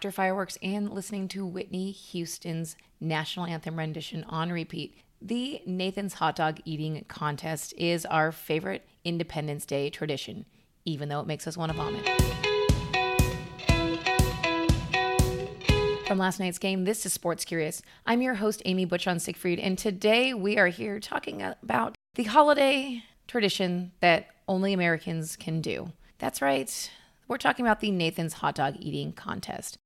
after 0.00 0.10
fireworks 0.10 0.56
and 0.62 0.90
listening 0.90 1.28
to 1.28 1.44
Whitney 1.44 1.90
Houston's 1.90 2.74
national 3.02 3.44
anthem 3.44 3.78
rendition 3.78 4.24
on 4.24 4.50
repeat, 4.50 4.96
the 5.20 5.60
Nathan's 5.66 6.14
Hot 6.14 6.34
Dog 6.34 6.58
Eating 6.64 7.04
Contest 7.06 7.74
is 7.76 8.06
our 8.06 8.32
favorite 8.32 8.88
Independence 9.04 9.66
Day 9.66 9.90
tradition, 9.90 10.46
even 10.86 11.10
though 11.10 11.20
it 11.20 11.26
makes 11.26 11.46
us 11.46 11.54
want 11.54 11.70
to 11.70 11.76
vomit. 11.76 12.02
From 16.06 16.16
last 16.16 16.40
night's 16.40 16.58
game, 16.58 16.84
this 16.84 17.04
is 17.04 17.12
Sports 17.12 17.44
Curious. 17.44 17.82
I'm 18.06 18.22
your 18.22 18.36
host, 18.36 18.62
Amy 18.64 18.86
Butchon 18.86 19.20
Siegfried, 19.20 19.58
and 19.58 19.76
today 19.76 20.32
we 20.32 20.56
are 20.56 20.68
here 20.68 20.98
talking 20.98 21.42
about 21.42 21.94
the 22.14 22.24
holiday 22.24 23.04
tradition 23.26 23.92
that 24.00 24.28
only 24.48 24.72
Americans 24.72 25.36
can 25.36 25.60
do. 25.60 25.92
That's 26.16 26.40
right, 26.40 26.90
we're 27.28 27.36
talking 27.36 27.66
about 27.66 27.80
the 27.80 27.90
Nathan's 27.90 28.32
Hot 28.32 28.54
Dog 28.54 28.76
Eating 28.80 29.12
Contest. 29.12 29.76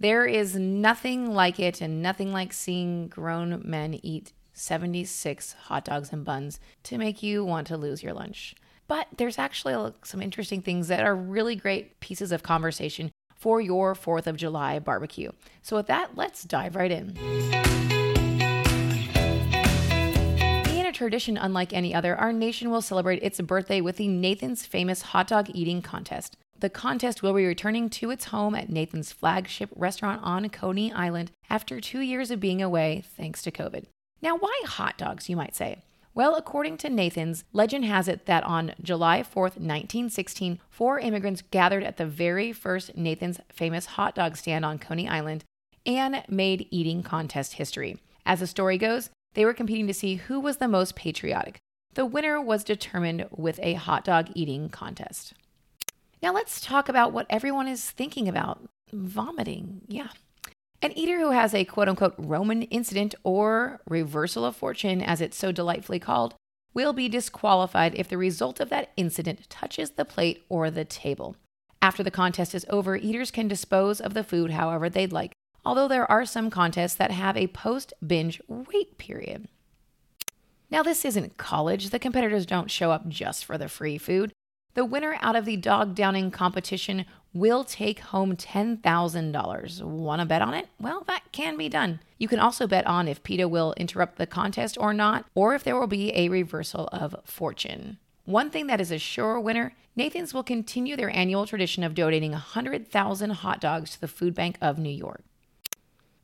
There 0.00 0.24
is 0.24 0.56
nothing 0.56 1.34
like 1.34 1.60
it 1.60 1.82
and 1.82 2.00
nothing 2.00 2.32
like 2.32 2.54
seeing 2.54 3.08
grown 3.08 3.60
men 3.66 4.00
eat 4.02 4.32
76 4.54 5.52
hot 5.64 5.84
dogs 5.84 6.10
and 6.10 6.24
buns 6.24 6.58
to 6.84 6.96
make 6.96 7.22
you 7.22 7.44
want 7.44 7.66
to 7.66 7.76
lose 7.76 8.02
your 8.02 8.14
lunch. 8.14 8.54
But 8.88 9.08
there's 9.18 9.38
actually 9.38 9.92
some 10.02 10.22
interesting 10.22 10.62
things 10.62 10.88
that 10.88 11.04
are 11.04 11.14
really 11.14 11.54
great 11.54 12.00
pieces 12.00 12.32
of 12.32 12.42
conversation 12.42 13.12
for 13.36 13.60
your 13.60 13.94
4th 13.94 14.26
of 14.26 14.38
July 14.38 14.78
barbecue. 14.78 15.32
So, 15.60 15.76
with 15.76 15.86
that, 15.88 16.16
let's 16.16 16.44
dive 16.44 16.76
right 16.76 16.90
in. 16.90 17.14
In 20.78 20.86
a 20.86 20.92
tradition 20.92 21.36
unlike 21.36 21.74
any 21.74 21.94
other, 21.94 22.16
our 22.16 22.32
nation 22.32 22.70
will 22.70 22.80
celebrate 22.80 23.22
its 23.22 23.38
birthday 23.42 23.82
with 23.82 23.96
the 23.96 24.08
Nathan's 24.08 24.64
Famous 24.64 25.02
Hot 25.02 25.28
Dog 25.28 25.50
Eating 25.52 25.82
Contest. 25.82 26.38
The 26.60 26.68
contest 26.68 27.22
will 27.22 27.32
be 27.32 27.46
returning 27.46 27.88
to 27.88 28.10
its 28.10 28.26
home 28.26 28.54
at 28.54 28.68
Nathan's 28.68 29.12
flagship 29.12 29.70
restaurant 29.74 30.20
on 30.22 30.50
Coney 30.50 30.92
Island 30.92 31.30
after 31.48 31.80
two 31.80 32.00
years 32.00 32.30
of 32.30 32.38
being 32.38 32.60
away 32.60 33.02
thanks 33.16 33.40
to 33.42 33.50
COVID. 33.50 33.86
Now, 34.20 34.36
why 34.36 34.60
hot 34.66 34.98
dogs, 34.98 35.30
you 35.30 35.36
might 35.36 35.56
say? 35.56 35.78
Well, 36.12 36.34
according 36.34 36.76
to 36.78 36.90
Nathan's, 36.90 37.44
legend 37.54 37.86
has 37.86 38.08
it 38.08 38.26
that 38.26 38.44
on 38.44 38.74
July 38.82 39.22
4th, 39.22 39.56
1916, 39.56 40.60
four 40.68 40.98
immigrants 40.98 41.42
gathered 41.50 41.82
at 41.82 41.96
the 41.96 42.04
very 42.04 42.52
first 42.52 42.94
Nathan's 42.94 43.40
famous 43.50 43.86
hot 43.86 44.14
dog 44.14 44.36
stand 44.36 44.66
on 44.66 44.78
Coney 44.78 45.08
Island 45.08 45.44
and 45.86 46.22
made 46.28 46.68
eating 46.70 47.02
contest 47.02 47.54
history. 47.54 47.96
As 48.26 48.40
the 48.40 48.46
story 48.46 48.76
goes, 48.76 49.08
they 49.32 49.46
were 49.46 49.54
competing 49.54 49.86
to 49.86 49.94
see 49.94 50.16
who 50.16 50.38
was 50.38 50.58
the 50.58 50.68
most 50.68 50.94
patriotic. 50.94 51.56
The 51.94 52.04
winner 52.04 52.38
was 52.38 52.64
determined 52.64 53.28
with 53.30 53.58
a 53.62 53.74
hot 53.74 54.04
dog 54.04 54.28
eating 54.34 54.68
contest. 54.68 55.32
Now 56.22 56.34
let's 56.34 56.60
talk 56.60 56.88
about 56.88 57.12
what 57.12 57.26
everyone 57.30 57.68
is 57.68 57.90
thinking 57.90 58.28
about 58.28 58.68
vomiting. 58.92 59.82
Yeah. 59.88 60.08
An 60.82 60.96
eater 60.96 61.18
who 61.18 61.30
has 61.30 61.54
a 61.54 61.64
quote 61.64 61.88
unquote 61.88 62.14
Roman 62.18 62.62
incident 62.62 63.14
or 63.22 63.80
reversal 63.88 64.44
of 64.44 64.56
fortune, 64.56 65.02
as 65.02 65.20
it's 65.20 65.36
so 65.36 65.52
delightfully 65.52 65.98
called, 65.98 66.34
will 66.72 66.92
be 66.92 67.08
disqualified 67.08 67.94
if 67.96 68.08
the 68.08 68.18
result 68.18 68.60
of 68.60 68.70
that 68.70 68.90
incident 68.96 69.48
touches 69.50 69.90
the 69.90 70.04
plate 70.04 70.44
or 70.48 70.70
the 70.70 70.84
table. 70.84 71.36
After 71.82 72.02
the 72.02 72.10
contest 72.10 72.54
is 72.54 72.66
over, 72.68 72.96
eaters 72.96 73.30
can 73.30 73.48
dispose 73.48 74.00
of 74.00 74.14
the 74.14 74.24
food 74.24 74.50
however 74.50 74.88
they'd 74.88 75.12
like, 75.12 75.32
although 75.64 75.88
there 75.88 76.10
are 76.10 76.26
some 76.26 76.50
contests 76.50 76.94
that 76.94 77.10
have 77.10 77.36
a 77.36 77.46
post 77.48 77.92
binge 78.06 78.40
wait 78.46 78.98
period. 78.98 79.48
Now, 80.70 80.82
this 80.82 81.04
isn't 81.04 81.36
college. 81.36 81.90
The 81.90 81.98
competitors 81.98 82.46
don't 82.46 82.70
show 82.70 82.92
up 82.92 83.08
just 83.08 83.44
for 83.44 83.58
the 83.58 83.68
free 83.68 83.98
food. 83.98 84.32
The 84.74 84.84
winner 84.84 85.18
out 85.20 85.36
of 85.36 85.44
the 85.44 85.56
dog 85.56 85.94
downing 85.94 86.30
competition 86.30 87.04
will 87.32 87.64
take 87.64 88.00
home 88.00 88.36
$10,000. 88.36 89.82
Want 89.82 90.20
to 90.20 90.26
bet 90.26 90.42
on 90.42 90.54
it? 90.54 90.68
Well, 90.80 91.04
that 91.06 91.22
can 91.32 91.56
be 91.56 91.68
done. 91.68 92.00
You 92.18 92.28
can 92.28 92.38
also 92.38 92.66
bet 92.66 92.86
on 92.86 93.08
if 93.08 93.22
PETA 93.22 93.48
will 93.48 93.74
interrupt 93.76 94.16
the 94.16 94.26
contest 94.26 94.76
or 94.78 94.92
not, 94.92 95.24
or 95.34 95.54
if 95.54 95.64
there 95.64 95.78
will 95.78 95.86
be 95.86 96.14
a 96.16 96.28
reversal 96.28 96.88
of 96.92 97.16
fortune. 97.24 97.98
One 98.24 98.50
thing 98.50 98.66
that 98.68 98.80
is 98.80 98.90
a 98.90 98.98
sure 98.98 99.40
winner 99.40 99.74
Nathan's 99.96 100.32
will 100.32 100.44
continue 100.44 100.96
their 100.96 101.10
annual 101.10 101.46
tradition 101.46 101.82
of 101.82 101.94
donating 101.94 102.30
100,000 102.30 103.30
hot 103.30 103.60
dogs 103.60 103.90
to 103.90 104.00
the 104.00 104.08
Food 104.08 104.34
Bank 104.34 104.56
of 104.60 104.78
New 104.78 104.88
York. 104.88 105.24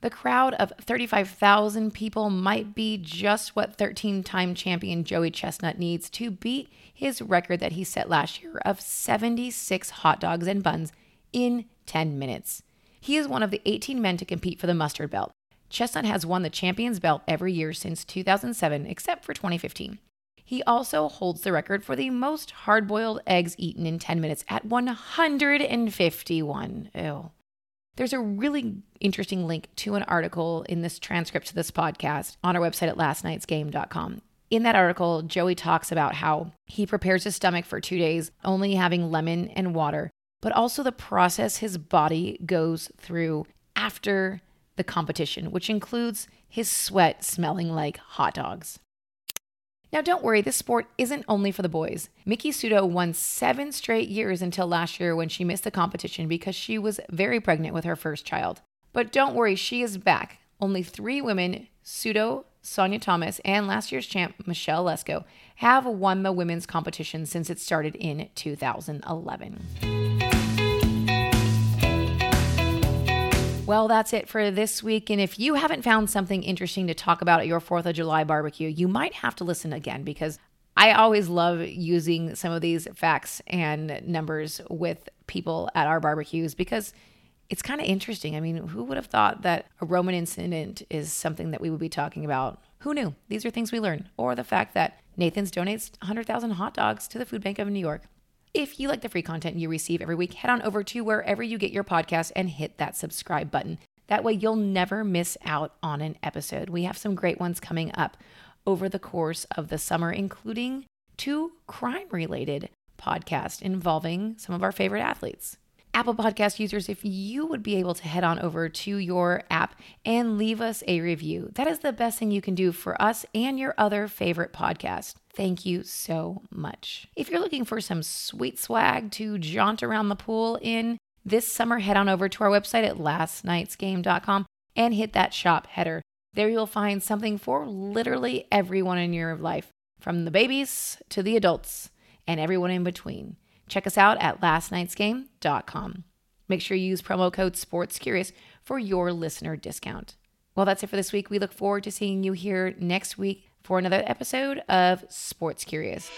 The 0.03 0.11
crowd 0.11 0.53
of 0.55 0.73
35,000 0.81 1.93
people 1.93 2.31
might 2.31 2.75
be 2.75 2.99
just 2.99 3.57
what 3.57 3.77
13 3.77 4.23
time 4.23 4.55
champion 4.55 5.05
Joey 5.05 5.31
Chestnut 5.31 5.79
needs 5.79 6.11
to 6.11 6.31
beat 6.31 6.69
his 6.93 7.23
record 7.23 7.61
that 7.61 7.73
he 7.73 7.83
set 7.83 8.11
last 8.11 8.43
year 8.43 8.61
of 8.65 8.81
76 8.81 9.91
hot 9.91 10.21
dogs 10.21 10.47
and 10.47 10.62
buns 10.62 10.93
in 11.33 11.65
10 11.87 12.19
minutes. 12.19 12.62
He 13.01 13.17
is 13.17 13.27
one 13.27 13.43
of 13.43 13.51
the 13.51 13.62
18 13.65 14.03
men 14.03 14.17
to 14.19 14.25
compete 14.25 14.61
for 14.61 14.67
the 14.67 14.75
mustard 14.75 15.11
belt. 15.11 15.33
Chestnut 15.69 16.05
has 16.05 16.27
won 16.27 16.43
the 16.43 16.51
champion's 16.51 17.01
belt 17.01 17.23
every 17.27 17.53
year 17.53 17.73
since 17.73 18.05
2007, 18.05 18.87
except 18.87 19.25
for 19.25 19.34
2015. 19.34 19.99
He 20.45 20.63
also 20.63 21.09
holds 21.09 21.41
the 21.41 21.51
record 21.53 21.83
for 21.83 21.97
the 21.97 22.11
most 22.11 22.53
hard 22.53 22.87
boiled 22.87 23.21
eggs 23.27 23.57
eaten 23.59 23.84
in 23.84 23.99
10 23.99 24.21
minutes 24.21 24.45
at 24.49 24.65
151. 24.65 26.91
Ew. 26.95 27.31
There's 27.97 28.12
a 28.12 28.21
really 28.21 28.83
interesting 29.01 29.47
link 29.47 29.69
to 29.77 29.95
an 29.95 30.03
article 30.03 30.65
in 30.69 30.83
this 30.83 30.99
transcript 30.99 31.47
to 31.49 31.55
this 31.55 31.71
podcast 31.71 32.37
on 32.45 32.55
our 32.55 32.62
website 32.62 32.89
at 32.89 32.99
lastnightsgame.com. 32.99 34.21
In 34.51 34.62
that 34.62 34.77
article, 34.77 35.23
Joey 35.23 35.55
talks 35.55 35.91
about 35.91 36.15
how 36.15 36.53
he 36.67 36.87
prepares 36.87 37.25
his 37.25 37.34
stomach 37.34 37.65
for 37.65 37.81
two 37.81 37.99
days, 37.99 38.31
only 38.45 38.75
having 38.75 39.11
lemon 39.11 39.49
and 39.49 39.75
water, 39.75 40.11
but 40.43 40.53
also 40.53 40.83
the 40.83 40.93
process 40.93 41.57
his 41.57 41.79
body 41.79 42.39
goes 42.45 42.91
through 42.99 43.47
after 43.75 44.43
the 44.77 44.84
competition, 44.84 45.51
which 45.51 45.71
includes 45.71 46.28
his 46.49 46.71
sweat 46.71 47.25
smelling 47.25 47.71
like 47.71 47.97
hot 47.97 48.34
dogs. 48.34 48.78
Now, 49.97 50.03
don't 50.03 50.23
worry, 50.23 50.43
this 50.43 50.57
sport 50.57 50.89
isn't 50.99 51.25
only 51.27 51.51
for 51.51 51.62
the 51.62 51.71
boys. 51.71 52.11
Miki 52.27 52.51
Sudo 52.51 52.87
won 52.87 53.15
seven 53.15 53.73
straight 53.73 54.11
years 54.11 54.43
until 54.43 54.67
last 54.67 55.01
year 55.01 55.17
when 55.17 55.31
she 55.31 55.43
missed 55.43 55.65
the 55.65 55.71
competition 55.71 56.29
because 56.29 56.55
she 56.55 56.77
was 56.77 57.01
very 57.09 57.41
pregnant 57.41 57.73
with 57.73 57.87
her 57.87 57.97
first 57.97 58.27
child. 58.27 58.61
But 58.93 59.11
don't 59.11 59.34
worry, 59.34 59.55
she 59.55 59.81
is 59.81 59.97
back. 59.97 60.41
Only 60.61 60.83
three 60.83 61.23
women, 61.23 61.69
Sudo, 61.83 62.45
Sonya 62.61 62.99
Thomas, 62.99 63.41
and 63.43 63.67
last 63.67 63.91
year's 63.91 64.07
champ, 64.07 64.47
Michelle 64.47 64.84
Lesco, 64.84 65.25
have 65.55 65.87
won 65.87 66.25
the 66.25 66.33
women's 66.33 66.67
competition 66.67 67.25
since 67.25 67.49
it 67.49 67.59
started 67.59 67.95
in 67.95 68.28
2011. 68.34 70.25
Well, 73.66 73.88
that's 73.88 74.12
it 74.12 74.28
for 74.28 74.53
this 74.53 74.81
week. 74.81 75.10
And 75.10 75.21
if 75.21 75.41
you 75.41 75.54
haven't 75.54 75.82
found 75.82 76.09
something 76.09 76.44
interesting 76.44 76.87
to 76.87 76.94
talk 76.94 77.21
about 77.21 77.41
at 77.41 77.49
your 77.49 77.60
4th 77.60 77.84
of 77.87 77.97
July 77.97 78.22
barbecue, 78.22 78.69
you 78.69 78.87
might 78.87 79.12
have 79.15 79.34
to 79.37 79.44
listen 79.44 79.72
again 79.72 80.04
because 80.04 80.38
I 80.77 80.93
always 80.93 81.28
love 81.28 81.60
using 81.62 82.37
some 82.37 82.53
of 82.53 82.60
these 82.60 82.87
facts 82.94 83.43
and 83.49 84.00
numbers 84.06 84.60
with 84.71 85.09
people 85.27 85.69
at 85.75 85.88
our 85.88 85.99
barbecues 85.99 86.54
because 86.54 86.93
it's 87.50 87.60
kind 87.60 87.81
of 87.81 87.88
interesting. 87.88 88.37
I 88.37 88.41
mean, 88.41 88.69
who 88.69 88.84
would 88.84 88.97
have 88.97 89.06
thought 89.06 89.43
that 89.43 89.66
a 89.81 89.84
Roman 89.84 90.15
incident 90.15 90.83
is 90.88 91.12
something 91.12 91.50
that 91.50 91.60
we 91.60 91.69
would 91.69 91.81
be 91.81 91.88
talking 91.88 92.25
about? 92.25 92.60
Who 92.81 92.94
knew? 92.94 93.16
These 93.28 93.44
are 93.44 93.50
things 93.50 93.72
we 93.72 93.81
learn. 93.81 94.10
Or 94.16 94.37
the 94.37 94.44
fact 94.44 94.75
that 94.75 95.00
Nathan's 95.16 95.50
donates 95.50 95.91
100,000 96.03 96.53
hot 96.53 96.75
dogs 96.75 97.09
to 97.09 97.19
the 97.19 97.27
Food 97.27 97.43
Bank 97.43 97.59
of 97.59 97.69
New 97.69 97.81
York. 97.81 98.03
If 98.56 98.81
you 98.81 98.89
like 98.89 99.03
the 99.03 99.11
free 99.11 99.21
content 99.21 99.59
you 99.59 99.69
receive 99.69 100.00
every 100.00 100.15
week, 100.15 100.33
head 100.33 100.50
on 100.50 100.62
over 100.62 100.83
to 100.83 101.05
wherever 101.05 101.43
you 101.43 101.59
get 101.59 101.72
your 101.72 101.84
podcast 101.84 102.33
and 102.34 102.49
hit 102.49 102.78
that 102.78 102.97
subscribe 102.97 103.50
button. 103.50 103.78
That 104.06 104.25
way, 104.25 104.33
you'll 104.33 104.56
never 104.56 105.05
miss 105.05 105.37
out 105.44 105.75
on 105.83 106.00
an 106.00 106.17
episode. 106.22 106.71
We 106.71 106.84
have 106.84 106.97
some 106.97 107.15
great 107.15 107.39
ones 107.39 107.61
coming 107.61 107.93
up 107.95 108.16
over 108.66 108.89
the 108.89 108.99
course 108.99 109.45
of 109.59 109.69
the 109.69 109.77
summer, 109.77 110.11
including 110.11 110.87
two 111.19 111.53
crime 111.66 112.06
related 112.11 112.71
podcasts 112.99 113.61
involving 113.61 114.37
some 114.39 114.55
of 114.55 114.62
our 114.62 114.72
favorite 114.72 115.03
athletes. 115.03 115.59
Apple 115.97 116.15
Podcast 116.15 116.59
users, 116.59 116.91
if 116.91 116.99
you 117.03 117.47
would 117.47 117.62
be 117.62 117.77
able 117.77 117.95
to 117.95 118.07
head 118.07 118.23
on 118.23 118.39
over 118.41 118.69
to 118.69 118.97
your 118.99 119.45
app 119.48 119.81
and 120.04 120.37
leave 120.37 120.60
us 120.60 120.83
a 120.87 121.01
review, 121.01 121.51
that 121.54 121.66
is 121.66 121.78
the 121.78 121.91
best 121.91 122.19
thing 122.19 122.31
you 122.31 122.43
can 122.43 122.54
do 122.54 122.71
for 122.71 123.01
us 123.01 123.25
and 123.34 123.59
your 123.59 123.75
other 123.78 124.07
favorite 124.07 124.53
podcast. 124.53 125.15
Thank 125.33 125.65
you 125.65 125.83
so 125.84 126.43
much. 126.51 127.09
If 127.16 127.31
you're 127.31 127.41
looking 127.41 127.65
for 127.65 127.81
some 127.81 128.03
sweet 128.03 128.59
swag 128.59 129.10
to 129.13 129.39
jaunt 129.39 129.83
around 129.83 130.10
the 130.10 130.16
pool 130.16 130.59
in 130.60 130.98
this 131.25 131.51
summer, 131.51 131.78
head 131.78 131.97
on 131.97 132.10
over 132.10 132.28
to 132.28 132.45
our 132.45 132.51
website 132.51 132.87
at 132.87 132.99
lastnightsgame.com 132.99 134.45
and 134.77 134.92
hit 134.92 135.15
that 135.15 135.33
shop 135.33 135.66
header. 135.66 136.03
There 136.34 136.51
you'll 136.51 136.66
find 136.66 137.03
something 137.03 137.39
for 137.39 137.66
literally 137.66 138.47
everyone 138.53 138.99
in 138.99 139.15
your 139.15 139.34
life, 139.34 139.71
from 139.99 140.27
the 140.27 140.31
babies 140.31 140.99
to 141.09 141.22
the 141.22 141.37
adults 141.37 141.89
and 142.27 142.39
everyone 142.39 142.71
in 142.71 142.84
between. 142.84 143.37
Check 143.68 143.86
us 143.86 143.98
out 143.98 144.21
at 144.21 144.41
lastnightsgame.com. 144.41 146.04
Make 146.48 146.60
sure 146.60 146.77
you 146.77 146.86
use 146.86 147.03
promo 147.03 147.33
code 147.33 147.54
SPORTSCurious 147.54 148.33
for 148.63 148.78
your 148.78 149.13
listener 149.13 149.57
discount. 149.57 150.16
Well, 150.54 150.66
that's 150.66 150.83
it 150.83 150.89
for 150.89 150.97
this 150.97 151.13
week. 151.13 151.28
We 151.28 151.39
look 151.39 151.53
forward 151.53 151.84
to 151.84 151.91
seeing 151.91 152.22
you 152.22 152.33
here 152.33 152.74
next 152.78 153.18
week 153.18 153.48
for 153.63 153.78
another 153.78 154.03
episode 154.07 154.60
of 154.68 155.04
Sports 155.09 155.65
Curious. 155.65 156.10